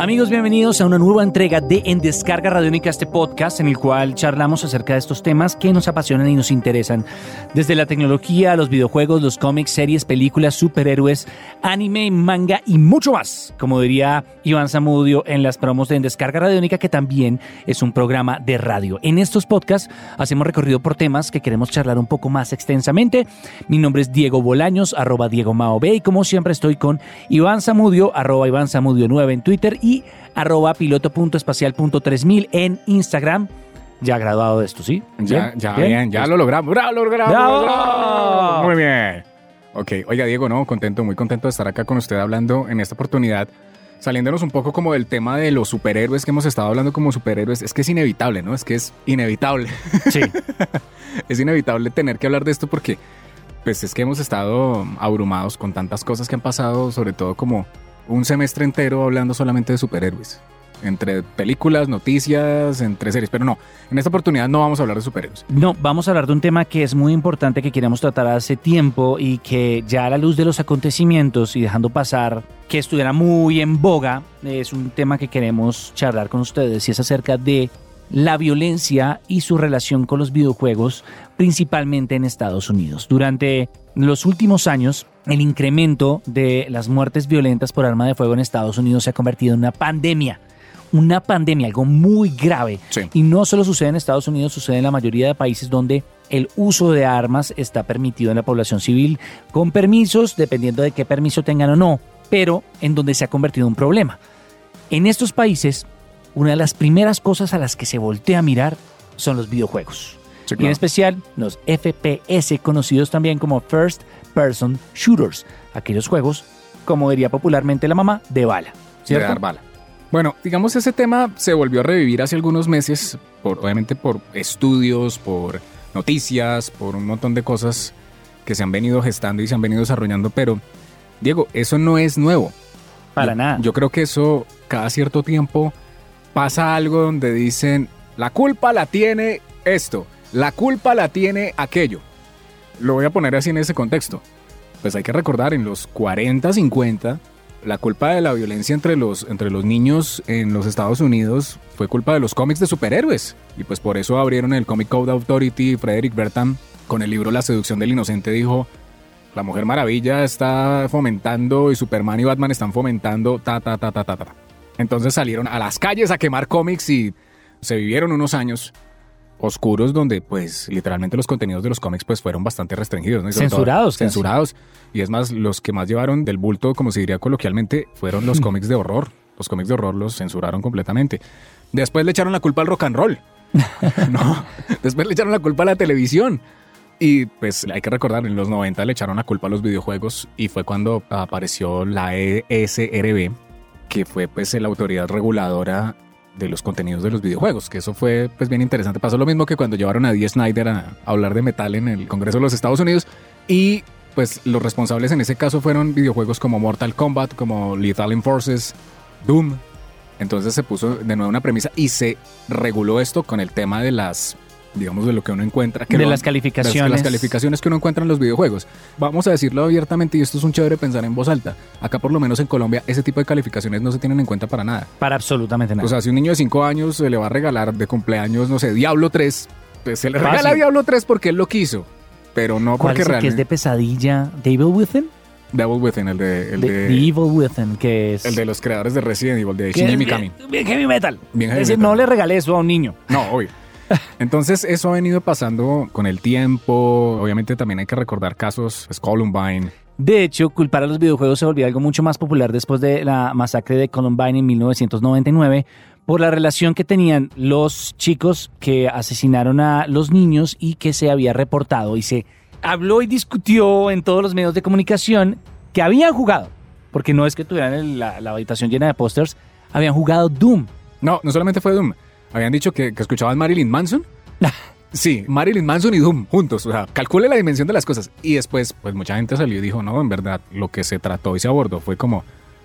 [0.00, 4.14] Amigos, bienvenidos a una nueva entrega de En Descarga Radiónica, este podcast en el cual
[4.14, 7.04] charlamos acerca de estos temas que nos apasionan y nos interesan.
[7.52, 11.26] Desde la tecnología, los videojuegos, los cómics, series, películas, superhéroes,
[11.62, 13.52] anime, manga y mucho más.
[13.58, 17.90] Como diría Iván Zamudio en las promos de En Descarga Radiónica, que también es un
[17.90, 19.00] programa de radio.
[19.02, 23.26] En estos podcasts hacemos recorrido por temas que queremos charlar un poco más extensamente.
[23.66, 27.62] Mi nombre es Diego Bolaños, arroba Diego Mao B, y como siempre estoy con Iván
[27.62, 29.76] Zamudio, arroba Iván Zamudio 9 en Twitter
[30.34, 33.48] arroba piloto.espacial.3000 en Instagram.
[34.00, 35.02] Ya graduado de esto, ¿sí?
[35.18, 36.70] Ya, ya, bien, ya lo logramos.
[36.70, 37.32] ¡Bravo, lo logramos!
[37.32, 38.62] ¡Bravo!
[38.64, 39.24] Muy bien.
[39.74, 42.94] Ok, oiga, Diego, no, contento, muy contento de estar acá con usted hablando en esta
[42.94, 43.48] oportunidad,
[43.98, 47.62] saliéndonos un poco como del tema de los superhéroes que hemos estado hablando como superhéroes.
[47.62, 48.54] Es que es inevitable, ¿no?
[48.54, 49.68] Es que es inevitable.
[50.10, 50.20] Sí.
[51.28, 52.98] es inevitable tener que hablar de esto porque,
[53.64, 57.66] pues, es que hemos estado abrumados con tantas cosas que han pasado, sobre todo como
[58.08, 60.40] un semestre entero hablando solamente de superhéroes.
[60.82, 63.30] Entre películas, noticias, entre series.
[63.30, 63.58] Pero no,
[63.90, 65.44] en esta oportunidad no vamos a hablar de superhéroes.
[65.48, 68.56] No, vamos a hablar de un tema que es muy importante que queríamos tratar hace
[68.56, 73.12] tiempo y que ya a la luz de los acontecimientos y dejando pasar que estuviera
[73.12, 77.70] muy en boga, es un tema que queremos charlar con ustedes y es acerca de
[78.10, 81.04] la violencia y su relación con los videojuegos,
[81.36, 83.06] principalmente en Estados Unidos.
[83.08, 88.40] Durante los últimos años, el incremento de las muertes violentas por arma de fuego en
[88.40, 90.40] Estados Unidos se ha convertido en una pandemia.
[90.90, 92.80] Una pandemia, algo muy grave.
[92.88, 93.02] Sí.
[93.12, 96.48] Y no solo sucede en Estados Unidos, sucede en la mayoría de países donde el
[96.56, 99.18] uso de armas está permitido en la población civil
[99.52, 103.66] con permisos, dependiendo de qué permiso tengan o no, pero en donde se ha convertido
[103.66, 104.18] en un problema.
[104.88, 105.86] En estos países,
[106.34, 108.76] una de las primeras cosas a las que se voltea a mirar
[109.16, 110.16] son los videojuegos.
[110.48, 114.02] Sí, Y en especial los FPS, conocidos también como First
[114.34, 116.44] Person Shooters, aquellos juegos,
[116.84, 118.70] como diría popularmente la mamá, de bala.
[118.70, 119.28] de ¿cierto?
[119.28, 119.60] dar bala.
[120.10, 125.18] Bueno, digamos ese tema se volvió a revivir hace algunos meses, por, obviamente por estudios,
[125.18, 125.60] por
[125.94, 127.92] noticias, por un montón de cosas
[128.46, 130.58] que se han venido gestando y se han venido desarrollando, pero
[131.20, 132.52] Diego, eso no es nuevo.
[133.12, 133.58] Para Yo- nada.
[133.60, 135.72] Yo creo que eso cada cierto tiempo
[136.32, 142.00] pasa algo donde dicen, la culpa la tiene esto, la culpa la tiene aquello.
[142.80, 144.20] Lo voy a poner así en ese contexto.
[144.82, 147.18] Pues hay que recordar, en los 40, 50,
[147.64, 151.88] la culpa de la violencia entre los, entre los niños en los Estados Unidos fue
[151.88, 153.34] culpa de los cómics de superhéroes.
[153.56, 155.76] Y pues por eso abrieron el Comic Code Authority.
[155.76, 156.56] Frederick Bertham,
[156.86, 158.68] con el libro La seducción del inocente, dijo,
[159.34, 164.04] la Mujer Maravilla está fomentando y Superman y Batman están fomentando ta, ta, ta, ta,
[164.04, 164.34] ta, ta.
[164.78, 167.12] Entonces salieron a las calles a quemar cómics y
[167.60, 168.72] se vivieron unos años
[169.38, 173.24] oscuros donde pues literalmente los contenidos de los cómics pues fueron bastante restringidos.
[173.24, 173.32] ¿no?
[173.32, 173.96] Sobre todo, Censurados.
[173.96, 174.56] Censurados.
[174.92, 178.40] Y es más, los que más llevaron del bulto, como se diría coloquialmente, fueron los
[178.42, 179.08] cómics de horror.
[179.36, 181.20] Los cómics de horror los censuraron completamente.
[181.72, 183.18] Después le echaron la culpa al rock and roll.
[184.10, 184.44] no,
[184.82, 186.40] después le echaron la culpa a la televisión.
[186.98, 190.28] Y pues hay que recordar, en los 90 le echaron la culpa a los videojuegos
[190.36, 193.30] y fue cuando apareció la ESRB,
[193.88, 195.94] que fue pues la autoridad reguladora
[196.38, 199.00] de los contenidos de los videojuegos, que eso fue pues bien interesante.
[199.00, 202.08] Pasó lo mismo que cuando llevaron a Dee Snyder a, hablar de metal en el
[202.08, 203.06] Congreso de los Estados Unidos
[203.46, 203.82] y
[204.14, 208.74] pues los responsables en ese caso fueron videojuegos como Mortal Kombat, como Lethal Enforces,
[209.26, 209.56] Doom.
[210.18, 212.16] Entonces se puso de nuevo una premisa y se
[212.48, 214.36] reguló esto con el tema de las
[214.74, 216.90] digamos de lo que uno encuentra que de lo- las de calificaciones.
[216.90, 218.66] las calificaciones que uno encuentra en los videojuegos.
[218.98, 221.56] Vamos a decirlo abiertamente y esto es un chévere pensar en voz alta.
[221.80, 224.46] Acá por lo menos en Colombia ese tipo de calificaciones no se tienen en cuenta
[224.46, 224.86] para nada.
[224.98, 225.84] Para absolutamente nada.
[225.84, 228.48] O sea, si un niño de 5 años se le va a regalar de cumpleaños,
[228.50, 229.48] no sé, Diablo 3,
[229.84, 230.36] pues se le Fácil.
[230.38, 231.84] regala Diablo 3 porque él lo quiso.
[232.34, 233.36] Pero no ¿Cuál porque el que es realmente...
[233.36, 234.30] de pesadilla?
[234.44, 235.08] ¿Devil Within?
[235.50, 238.24] Devil Within, el de, el de, The Evil Within, que es...
[238.26, 240.28] el de los creadores de Resident Evil, de Shinji Mikami.
[240.38, 241.18] bien- bien heavy metal.
[241.32, 241.90] Bien heavy Es decir, metal.
[241.90, 242.94] no le regalé eso a un niño.
[243.08, 243.48] No, obvio.
[244.18, 247.18] Entonces, eso ha venido pasando con el tiempo.
[247.20, 249.70] Obviamente también hay que recordar casos, pues, Columbine.
[249.96, 253.32] De hecho, culpar a los videojuegos se volvió algo mucho más popular después de la
[253.34, 255.66] masacre de Columbine en 1999
[256.06, 261.10] por la relación que tenían los chicos que asesinaron a los niños y que se
[261.10, 262.24] había reportado y se
[262.62, 265.36] habló y discutió en todos los medios de comunicación
[265.72, 266.48] que habían jugado,
[266.92, 269.36] porque no es que tuvieran el- la, la habitación llena de pósters,
[269.72, 270.66] habían jugado Doom.
[271.00, 271.92] No, no solamente fue Doom.
[272.32, 274.04] Habían dicho que, que escuchaban Marilyn Manson.
[274.92, 276.64] Sí, Marilyn Manson y Doom juntos.
[276.64, 278.10] O sea, calcule la dimensión de las cosas.
[278.22, 281.36] Y después, pues mucha gente salió y dijo, no, en verdad, lo que se trató
[281.36, 282.24] y se abordó fue como,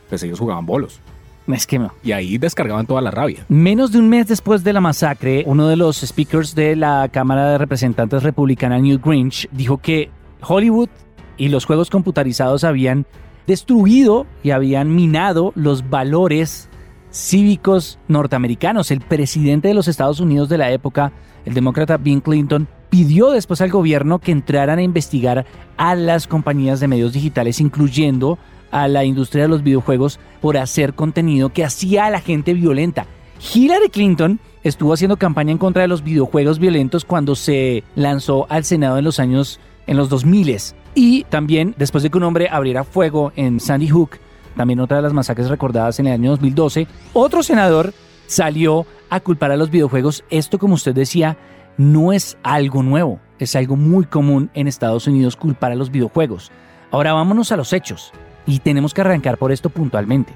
[0.10, 1.00] pues ellos jugaban bolos.
[1.48, 1.92] Es que no.
[2.04, 3.46] Y ahí descargaban toda la rabia.
[3.50, 7.52] Menos de un mes después de la masacre, uno de los speakers de la Cámara
[7.52, 10.10] de Representantes Republicana, Newt Grinch, dijo que
[10.42, 10.90] Hollywood
[11.36, 13.06] y los juegos computarizados habían
[13.46, 16.70] destruido y habían minado los valores
[17.14, 18.92] cívicos norteamericanos.
[18.92, 21.12] El presidente de los Estados Unidos de la época,
[21.46, 25.46] el demócrata Bill Clinton, pidió después al gobierno que entraran a investigar
[25.78, 28.38] a las compañías de medios digitales, incluyendo
[28.72, 33.06] a la industria de los videojuegos, por hacer contenido que hacía a la gente violenta.
[33.54, 38.64] Hillary Clinton estuvo haciendo campaña en contra de los videojuegos violentos cuando se lanzó al
[38.64, 40.58] Senado en los años en los 2000
[40.96, 44.20] y también después de que un hombre abriera fuego en Sandy Hook,
[44.56, 47.94] también otra de las masacres recordadas en el año 2012, otro senador
[48.28, 50.24] salió a culpar a los videojuegos.
[50.30, 51.38] Esto, como usted decía,
[51.78, 56.52] no es algo nuevo, es algo muy común en Estados Unidos culpar a los videojuegos.
[56.92, 58.12] Ahora vámonos a los hechos
[58.46, 60.34] y tenemos que arrancar por esto puntualmente.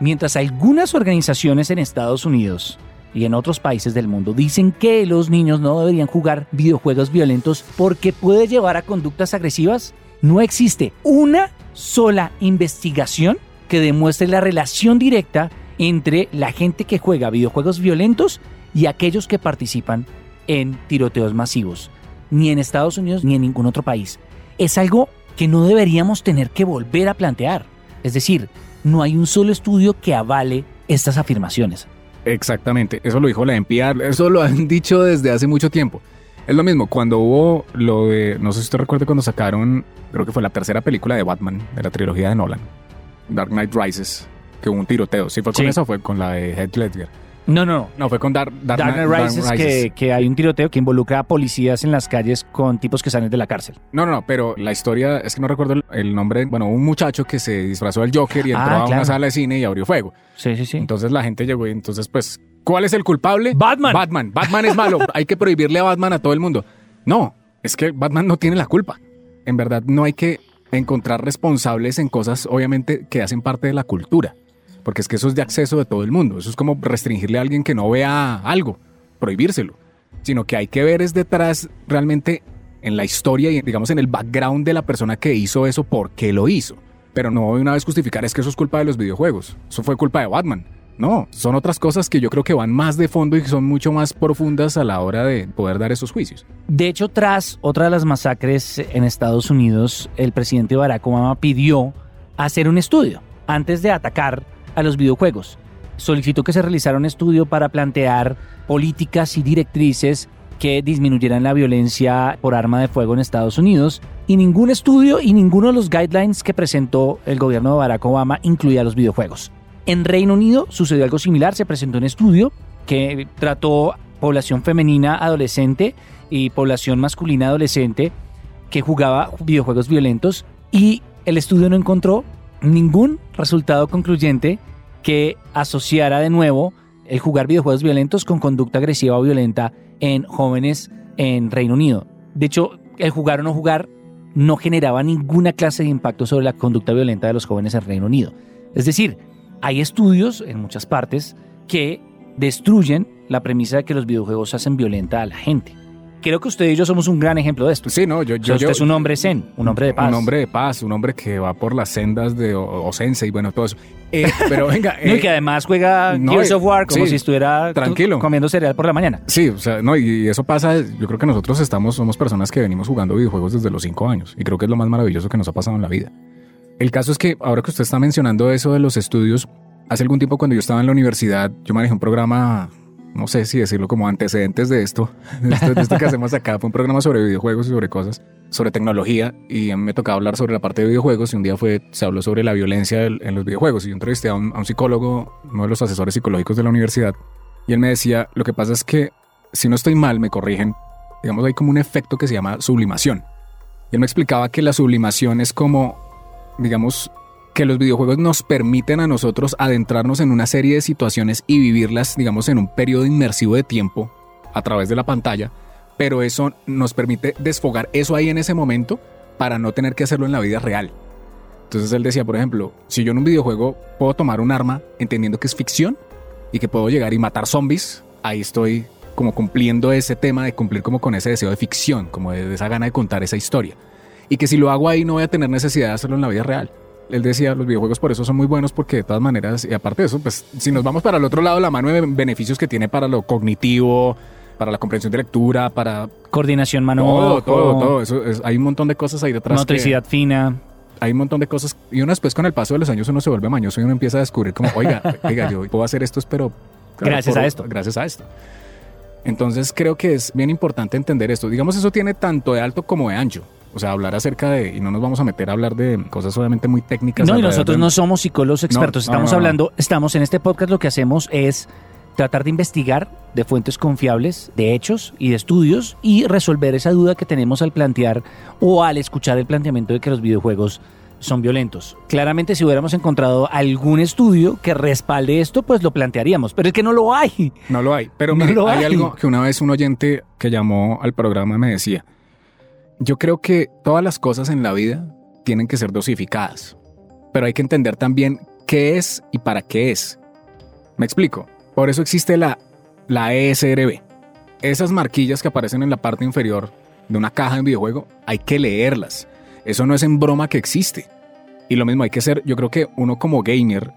[0.00, 2.78] Mientras algunas organizaciones en Estados Unidos
[3.14, 7.64] y en otros países del mundo dicen que los niños no deberían jugar videojuegos violentos
[7.76, 13.38] porque puede llevar a conductas agresivas, no existe una sola investigación
[13.68, 18.40] que demuestre la relación directa entre la gente que juega videojuegos violentos
[18.74, 20.06] y aquellos que participan
[20.46, 21.90] en tiroteos masivos,
[22.30, 24.18] ni en Estados Unidos ni en ningún otro país.
[24.58, 27.66] Es algo que no deberíamos tener que volver a plantear.
[28.02, 28.48] Es decir,
[28.84, 31.88] no hay un solo estudio que avale estas afirmaciones.
[32.24, 36.00] Exactamente, eso lo dijo la NPR, eso lo han dicho desde hace mucho tiempo.
[36.46, 40.26] Es lo mismo, cuando hubo lo de, no sé si usted recuerda cuando sacaron, creo
[40.26, 42.60] que fue la tercera película de Batman, de la trilogía de Nolan,
[43.28, 44.26] Dark Knight Rises,
[44.62, 45.28] que hubo un tiroteo.
[45.30, 45.68] ¿Sí fue con Sí.
[45.68, 47.08] esa o fue con la de Heath Ledger?
[47.46, 49.56] No, no, No, fue con Dark, Dark, Dark Knight Dark Rises, Rises.
[49.84, 53.10] Que, que hay un tiroteo que involucra a policías en las calles con tipos que
[53.10, 53.74] salen de la cárcel.
[53.92, 56.46] No, no, no, pero la historia es que no recuerdo el, nombre.
[56.46, 58.92] Bueno, un muchacho que se disfrazó del Joker y Ah, entró a claro.
[58.92, 60.14] una sala de cine y abrió fuego.
[60.36, 60.78] Sí, sí, sí.
[60.78, 63.52] Entonces la gente llegó y entonces, pues, ¿cuál es el culpable?
[63.54, 63.92] Batman.
[63.92, 64.32] Batman.
[64.32, 64.98] Batman es malo.
[65.12, 66.64] hay que prohibirle a Batman a todo el mundo.
[67.04, 68.98] No, es que Batman no tiene la culpa.
[69.44, 70.40] En verdad, no hay que
[70.78, 74.34] encontrar responsables en cosas, obviamente, que hacen parte de la cultura.
[74.82, 76.38] Porque es que eso es de acceso de todo el mundo.
[76.38, 78.78] Eso es como restringirle a alguien que no vea algo,
[79.18, 79.74] prohibírselo.
[80.22, 82.42] Sino que hay que ver es detrás realmente
[82.82, 86.10] en la historia y digamos en el background de la persona que hizo eso, por
[86.10, 86.76] qué lo hizo.
[87.14, 89.56] Pero no de una vez justificar es que eso es culpa de los videojuegos.
[89.68, 90.66] Eso fue culpa de Batman.
[90.96, 93.64] No, son otras cosas que yo creo que van más de fondo y que son
[93.64, 96.46] mucho más profundas a la hora de poder dar esos juicios.
[96.68, 101.92] De hecho, tras otra de las masacres en Estados Unidos, el presidente Barack Obama pidió
[102.36, 104.44] hacer un estudio antes de atacar
[104.74, 105.58] a los videojuegos.
[105.96, 108.36] Solicitó que se realizara un estudio para plantear
[108.66, 114.36] políticas y directrices que disminuyeran la violencia por arma de fuego en Estados Unidos y
[114.36, 118.84] ningún estudio y ninguno de los guidelines que presentó el gobierno de Barack Obama incluía
[118.84, 119.52] los videojuegos.
[119.86, 122.52] En Reino Unido sucedió algo similar, se presentó un estudio
[122.86, 125.94] que trató población femenina adolescente
[126.30, 128.10] y población masculina adolescente
[128.70, 132.24] que jugaba videojuegos violentos y el estudio no encontró
[132.62, 134.58] ningún resultado concluyente
[135.02, 136.72] que asociara de nuevo
[137.06, 142.06] el jugar videojuegos violentos con conducta agresiva o violenta en jóvenes en Reino Unido.
[142.34, 143.88] De hecho, el jugar o no jugar
[144.34, 148.06] no generaba ninguna clase de impacto sobre la conducta violenta de los jóvenes en Reino
[148.06, 148.32] Unido.
[148.74, 149.18] Es decir,
[149.64, 152.00] hay estudios en muchas partes que
[152.36, 155.74] destruyen la premisa de que los videojuegos hacen violenta a la gente.
[156.20, 157.90] Creo que usted y yo somos un gran ejemplo de esto.
[157.90, 159.94] Sí, no, yo, O sea, yo, usted yo- es un hombre zen, un hombre de
[159.94, 160.08] paz.
[160.08, 163.30] Un hombre de paz, un hombre que va por las sendas de O- Osense y
[163.30, 163.76] bueno, todo eso.
[164.10, 167.10] Eh, pero venga, No, y eh, que además juega no, Gears of War como sí,
[167.10, 168.18] si estuviera tranquilo.
[168.20, 169.20] comiendo cereal por la mañana.
[169.26, 172.60] Sí, o sea, no, y eso pasa, yo creo que nosotros estamos, somos personas que
[172.60, 175.36] venimos jugando videojuegos desde los cinco años, y creo que es lo más maravilloso que
[175.36, 176.10] nos ha pasado en la vida.
[176.78, 179.48] El caso es que ahora que usted está mencionando eso de los estudios,
[179.88, 182.68] hace algún tiempo cuando yo estaba en la universidad, yo manejé un programa,
[183.14, 186.72] no sé si decirlo como antecedentes de esto, de esto, que hacemos acá, fue un
[186.72, 190.82] programa sobre videojuegos y sobre cosas, sobre tecnología, y me tocaba hablar sobre la parte
[190.82, 193.88] de videojuegos, y un día fue, se habló sobre la violencia en los videojuegos, y
[193.88, 197.14] yo entrevisté a un, a un psicólogo, uno de los asesores psicológicos de la universidad,
[197.66, 199.10] y él me decía, lo que pasa es que
[199.52, 200.74] si no estoy mal, me corrigen,
[201.22, 203.24] digamos, hay como un efecto que se llama sublimación.
[203.90, 205.96] Y él me explicaba que la sublimación es como,
[206.58, 207.10] digamos,
[207.54, 212.16] que los videojuegos nos permiten a nosotros adentrarnos en una serie de situaciones y vivirlas,
[212.16, 214.10] digamos, en un periodo inmersivo de tiempo
[214.52, 215.52] a través de la pantalla,
[215.96, 218.98] pero eso nos permite desfogar eso ahí en ese momento
[219.38, 220.92] para no tener que hacerlo en la vida real.
[221.64, 225.38] Entonces él decía, por ejemplo, si yo en un videojuego puedo tomar un arma entendiendo
[225.38, 225.96] que es ficción
[226.52, 230.82] y que puedo llegar y matar zombies, ahí estoy como cumpliendo ese tema de cumplir
[230.82, 233.76] como con ese deseo de ficción, como de, esa gana de contar esa historia.
[234.28, 236.28] Y que si lo hago ahí no voy a tener necesidad de hacerlo en la
[236.28, 236.70] vida real.
[237.10, 240.02] él decía, los videojuegos por eso son muy buenos porque de todas maneras, y aparte
[240.02, 242.66] de eso, pues si nos vamos para el otro lado, la mano de beneficios que
[242.66, 244.16] tiene para lo cognitivo,
[244.56, 248.00] para la comprensión de lectura, para Coordinación mano todo, todo, todo.
[248.02, 249.56] Eso es- hay un montón de cosas ahí detrás.
[249.58, 250.54] que- Motricidad fina.
[251.00, 251.76] hay un montón de cosas.
[251.92, 253.92] Y uno después con el paso de los años uno se vuelve mañoso y uno
[253.92, 256.50] empieza a descubrir como, oiga, oiga, yo puedo hacer esto, pero...
[256.98, 257.64] Gracias a esto.
[257.68, 258.24] Gracias a esto.
[259.24, 261.48] Entonces creo que es bien importante entender esto.
[261.48, 263.42] Digamos, eso tiene tanto de alto como de ancho.
[263.74, 266.36] O sea, hablar acerca de, y no nos vamos a meter a hablar de cosas
[266.38, 267.26] obviamente muy técnicas.
[267.26, 269.06] No, y nosotros de- no somos psicólogos expertos.
[269.08, 269.36] No, estamos no, no.
[269.38, 271.68] hablando, estamos en este podcast, lo que hacemos es
[272.14, 277.16] tratar de investigar de fuentes confiables, de hechos y de estudios y resolver esa duda
[277.16, 278.22] que tenemos al plantear
[278.60, 280.80] o al escuchar el planteamiento de que los videojuegos
[281.24, 281.96] son violentos.
[282.08, 286.82] Claramente si hubiéramos encontrado algún estudio que respalde esto, pues lo plantearíamos, pero es que
[286.82, 287.52] no lo hay.
[287.68, 288.10] No lo hay.
[288.16, 288.84] Pero No mire, lo hay, hay.
[288.84, 292.04] algo que una vez un oyente que llamó al programa me decía.
[293.00, 295.04] Yo creo que todas las cosas en la vida
[295.44, 296.76] tienen que ser dosificadas.
[297.32, 300.18] Pero hay que entender también qué es y para qué es.
[300.96, 301.46] Me explico.
[301.74, 302.58] Por eso existe la,
[303.08, 304.00] la ESRB.
[304.62, 306.70] Esas marquillas que aparecen en la parte inferior
[307.08, 309.26] de una caja de un videojuego, hay que leerlas.
[309.64, 311.06] Eso no es en broma que existe.
[311.74, 313.90] Y lo mismo hay que ser, yo creo que uno como gamer,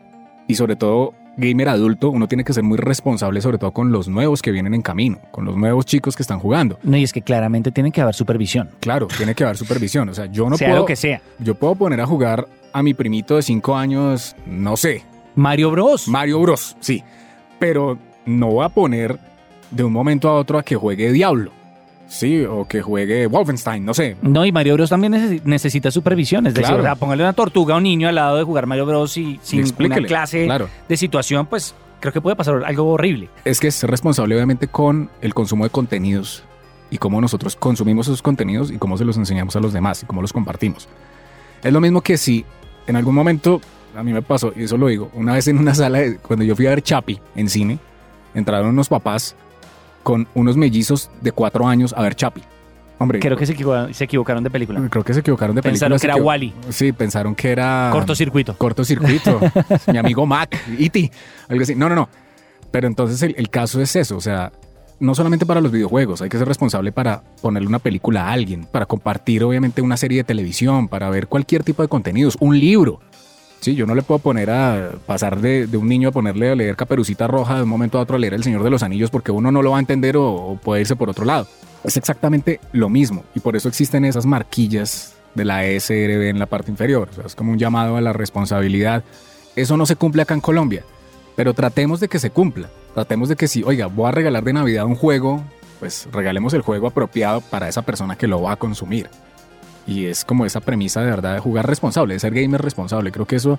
[0.48, 4.07] y sobre todo gamer adulto, uno tiene que ser muy responsable, sobre todo con los
[4.07, 6.79] nuevos que vienen en camino, con los nuevos chicos que están jugando.
[6.81, 8.72] No, y es que claramente tiene que haber supervisión.
[8.79, 10.10] Claro, tiene que haber supervisión.
[10.10, 10.79] O sea, yo no sea puedo.
[10.79, 11.22] lo que sea.
[11.38, 15.03] Yo puedo poner a jugar a mi primito de 5 años, no sé,
[15.36, 16.07] Mario Bros.
[16.07, 16.75] Mario Bros.
[16.79, 17.03] Sí.
[17.60, 19.19] Pero no voy a poner
[19.69, 21.51] de un momento a otro a que juegue Diablo.
[22.07, 24.15] Sí, o que juegue Wolfenstein, no sé.
[24.21, 26.47] No, y Mario Bros también neces- necesita supervisión.
[26.47, 26.79] Es decir, Claro.
[26.81, 29.17] o sea, póngale una tortuga a un niño al lado de jugar Mario Bros.
[29.17, 30.69] y sin una clase claro.
[30.87, 33.27] de situación, pues creo que puede pasar algo horrible.
[33.43, 36.43] Es que es responsable obviamente con el consumo de contenidos
[36.89, 40.05] y cómo nosotros consumimos esos contenidos y cómo se los enseñamos a los demás y
[40.05, 40.87] cómo los compartimos.
[41.63, 42.45] Es lo mismo que si
[42.87, 43.59] en algún momento,
[43.97, 46.45] a mí me pasó, y eso lo digo, una vez en una sala, de- cuando
[46.45, 47.79] yo fui a ver Chapi en cine,
[48.33, 49.35] entraron unos papás
[50.07, 52.41] con unos mellizos de cuatro años a ver Chapi.
[52.97, 54.81] Hombre, Creo que se, equivo- se equivocaron de película.
[54.89, 55.89] creo que se equivocaron de película.
[55.89, 56.53] Pensaron que era Wally.
[56.69, 57.89] Sí, pensaron que era...
[57.91, 58.57] Cortocircuito.
[58.57, 59.37] cortocircuito.
[59.91, 61.11] mi amigo Mac, E.T.,
[61.49, 61.75] algo así.
[61.75, 62.07] No, no, no.
[62.71, 64.53] Pero entonces el, el caso es eso, o sea,
[65.01, 68.63] no solamente para los videojuegos, hay que ser responsable para ponerle una película a alguien,
[68.63, 73.01] para compartir obviamente una serie de televisión, para ver cualquier tipo de contenidos, un libro.
[73.59, 76.75] Sí, yo no le puedo poner a pasar de, un niño a ponerle a leer
[76.75, 79.31] Caperucita Roja de un momento a otro a leer El Señor de los Anillos porque
[79.31, 81.47] uno no lo va a entender o, o puede irse por otro lado.
[81.83, 86.47] Es exactamente lo mismo y por eso existen esas marquillas de la ESRB en la
[86.47, 87.09] parte inferior.
[87.25, 89.03] Es como un llamado a la responsabilidad.
[89.55, 90.83] Eso no se cumple acá en Colombia,
[91.35, 92.69] pero tratemos de que se cumpla.
[92.93, 95.43] Tratemos de que si, oiga, voy a regalar de Navidad un juego,
[95.79, 99.09] pues regalemos el juego apropiado para esa persona que lo va a consumir.
[99.88, 103.12] Y es como esa premisa de verdad de jugar responsable, de ser gamer responsable.
[103.12, 103.58] Creo que eso,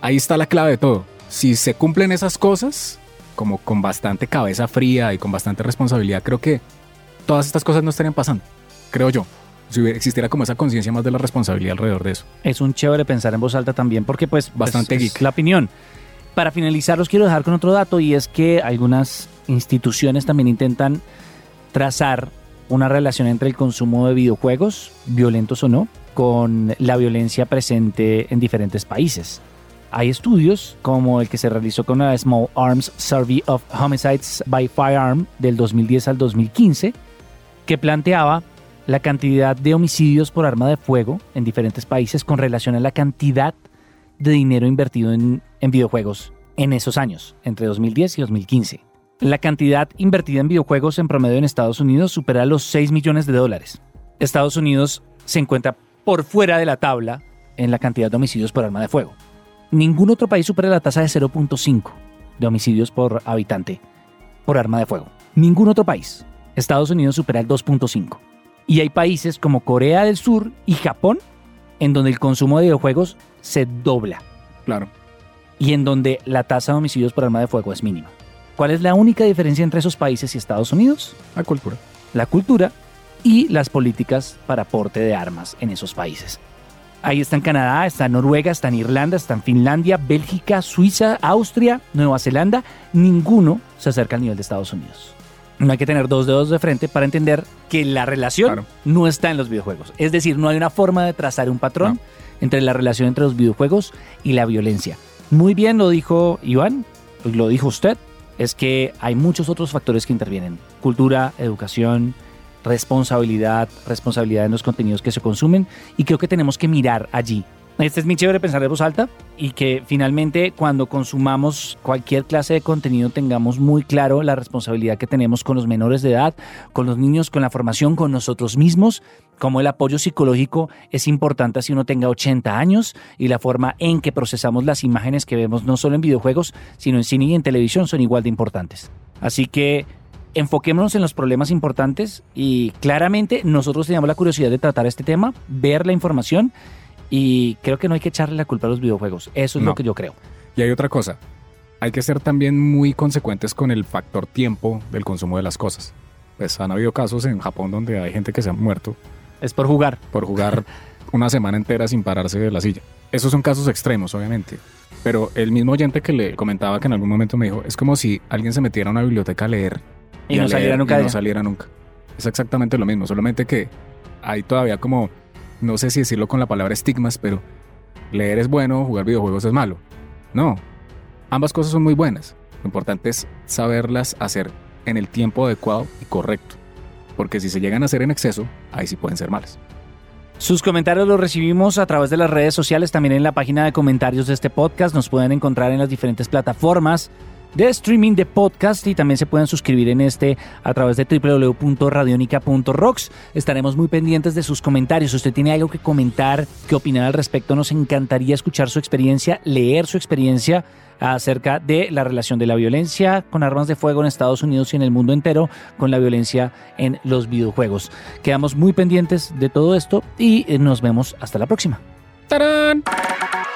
[0.00, 1.04] ahí está la clave de todo.
[1.28, 2.98] Si se cumplen esas cosas,
[3.36, 6.60] como con bastante cabeza fría y con bastante responsabilidad, creo que
[7.26, 8.42] todas estas cosas no estarían pasando.
[8.90, 9.26] Creo yo.
[9.70, 12.24] Si existiera como esa conciencia más de la responsabilidad alrededor de eso.
[12.42, 15.22] Es un chévere pensar en voz alta también porque pues Bastante es- es geek.
[15.22, 15.68] la opinión.
[16.34, 21.00] Para finalizar los quiero dejar con otro dato y es que algunas instituciones también intentan
[21.72, 22.28] trazar
[22.68, 28.40] una relación entre el consumo de videojuegos, violentos o no, con la violencia presente en
[28.40, 29.40] diferentes países.
[29.90, 34.66] Hay estudios como el que se realizó con la Small Arms Survey of Homicides by
[34.68, 36.92] Firearm del 2010 al 2015
[37.66, 38.42] que planteaba
[38.86, 42.90] la cantidad de homicidios por arma de fuego en diferentes países con relación a la
[42.90, 43.54] cantidad
[44.18, 48.93] de dinero invertido en, en videojuegos en esos años, entre 2010 y 2015.
[49.24, 53.32] La cantidad invertida en videojuegos en promedio en Estados Unidos supera los 6 millones de
[53.32, 53.80] dólares.
[54.18, 57.22] Estados Unidos se encuentra por fuera de la tabla
[57.56, 59.14] en la cantidad de homicidios por arma de fuego.
[59.70, 61.90] Ningún otro país supera la tasa de 0.5
[62.38, 63.80] de homicidios por habitante
[64.44, 65.06] por arma de fuego.
[65.34, 66.26] Ningún otro país.
[66.54, 68.18] Estados Unidos supera el 2.5.
[68.66, 71.18] Y hay países como Corea del Sur y Japón
[71.80, 74.20] en donde el consumo de videojuegos se dobla
[74.66, 74.88] Claro.
[75.58, 78.10] y en donde la tasa de homicidios por arma de fuego es mínima.
[78.56, 81.16] ¿Cuál es la única diferencia entre esos países y Estados Unidos?
[81.34, 81.76] La cultura.
[82.12, 82.70] La cultura
[83.22, 86.38] y las políticas para aporte de armas en esos países.
[87.02, 91.80] Ahí está en Canadá, está Noruega, está en Irlanda, está en Finlandia, Bélgica, Suiza, Austria,
[91.92, 92.64] Nueva Zelanda.
[92.92, 95.12] Ninguno se acerca al nivel de Estados Unidos.
[95.58, 98.66] No hay que tener dos dedos de frente para entender que la relación Claro.
[98.84, 99.92] no está en los videojuegos.
[99.98, 102.00] Es decir, no hay una forma de trazar un patrón No.
[102.40, 103.92] entre la relación entre los videojuegos
[104.22, 104.96] y la violencia.
[105.30, 106.84] Muy bien lo dijo Iván,
[107.24, 107.96] lo dijo usted,
[108.38, 110.58] es que hay muchos otros factores que intervienen.
[110.80, 112.14] Cultura, educación,
[112.64, 117.44] responsabilidad, responsabilidad en los contenidos que se consumen y creo que tenemos que mirar allí
[117.78, 122.54] Este es mi chévere pensar de voz alta y que finalmente cuando consumamos cualquier clase
[122.54, 126.36] de contenido tengamos muy claro la responsabilidad que tenemos con los menores de edad,
[126.72, 129.02] con los niños, con la formación, con nosotros mismos,
[129.40, 134.00] como el apoyo psicológico es importante si uno tenga 80 años y la forma en
[134.00, 137.42] que procesamos las imágenes que vemos no solo en videojuegos, sino en cine y en
[137.42, 138.92] televisión son igual de importantes.
[139.20, 139.84] Así que
[140.34, 145.34] enfoquémonos en los problemas importantes y claramente nosotros teníamos la curiosidad de tratar este tema,
[145.48, 146.52] ver la información
[147.10, 149.30] y creo que no hay que echarle la culpa a los videojuegos.
[149.34, 149.70] Eso es No.
[149.70, 150.14] lo que yo creo.
[150.56, 151.18] Y hay otra cosa.
[151.80, 155.92] Hay que ser también muy consecuentes con el factor tiempo del consumo de las cosas.
[156.38, 158.96] Pues han habido casos en Japón donde hay gente que se ha muerto
[159.40, 159.98] Es por jugar.
[160.10, 160.64] por jugar
[161.12, 162.82] una semana entera sin pararse de la silla.
[163.12, 164.58] Esos son casos extremos, obviamente.
[165.04, 167.94] Pero el mismo oyente que le comentaba que en algún momento me dijo, es como
[167.94, 169.80] si alguien se metiera a una biblioteca a leer
[170.28, 171.66] Y no a saliera leer nunca y no saliera nunca.
[172.16, 173.68] Es exactamente lo mismo, solamente que
[174.22, 175.10] hay todavía como,
[175.64, 177.40] no sé si decirlo con la palabra estigmas, pero
[178.12, 179.78] leer es bueno, jugar videojuegos es malo.
[180.32, 180.56] No,
[181.30, 182.36] ambas cosas son muy buenas.
[182.62, 184.50] Lo importante es saberlas hacer
[184.86, 186.56] en el tiempo adecuado y correcto.
[187.16, 189.58] Porque si se llegan a hacer en exceso, ahí sí pueden ser malas.
[190.38, 193.72] Sus comentarios los recibimos a través de las redes sociales, también en la página de
[193.72, 194.94] comentarios de este podcast.
[194.94, 197.10] Nos pueden encontrar en las diferentes plataformas
[197.54, 203.10] de streaming de podcast y también se pueden suscribir en este a través de www.radionica.rocks.
[203.34, 205.12] Estaremos muy pendientes de sus comentarios.
[205.12, 209.40] Si usted tiene algo que comentar, que opinar al respecto, nos encantaría escuchar su experiencia,
[209.44, 210.64] leer su experiencia
[211.00, 214.76] acerca de la relación de la violencia con armas de fuego en Estados Unidos y
[214.76, 217.90] en el mundo entero con la violencia en los videojuegos.
[218.22, 221.80] Quedamos muy pendientes de todo esto y eh, nos vemos hasta la próxima.
[222.28, 222.82] ¡Tarán!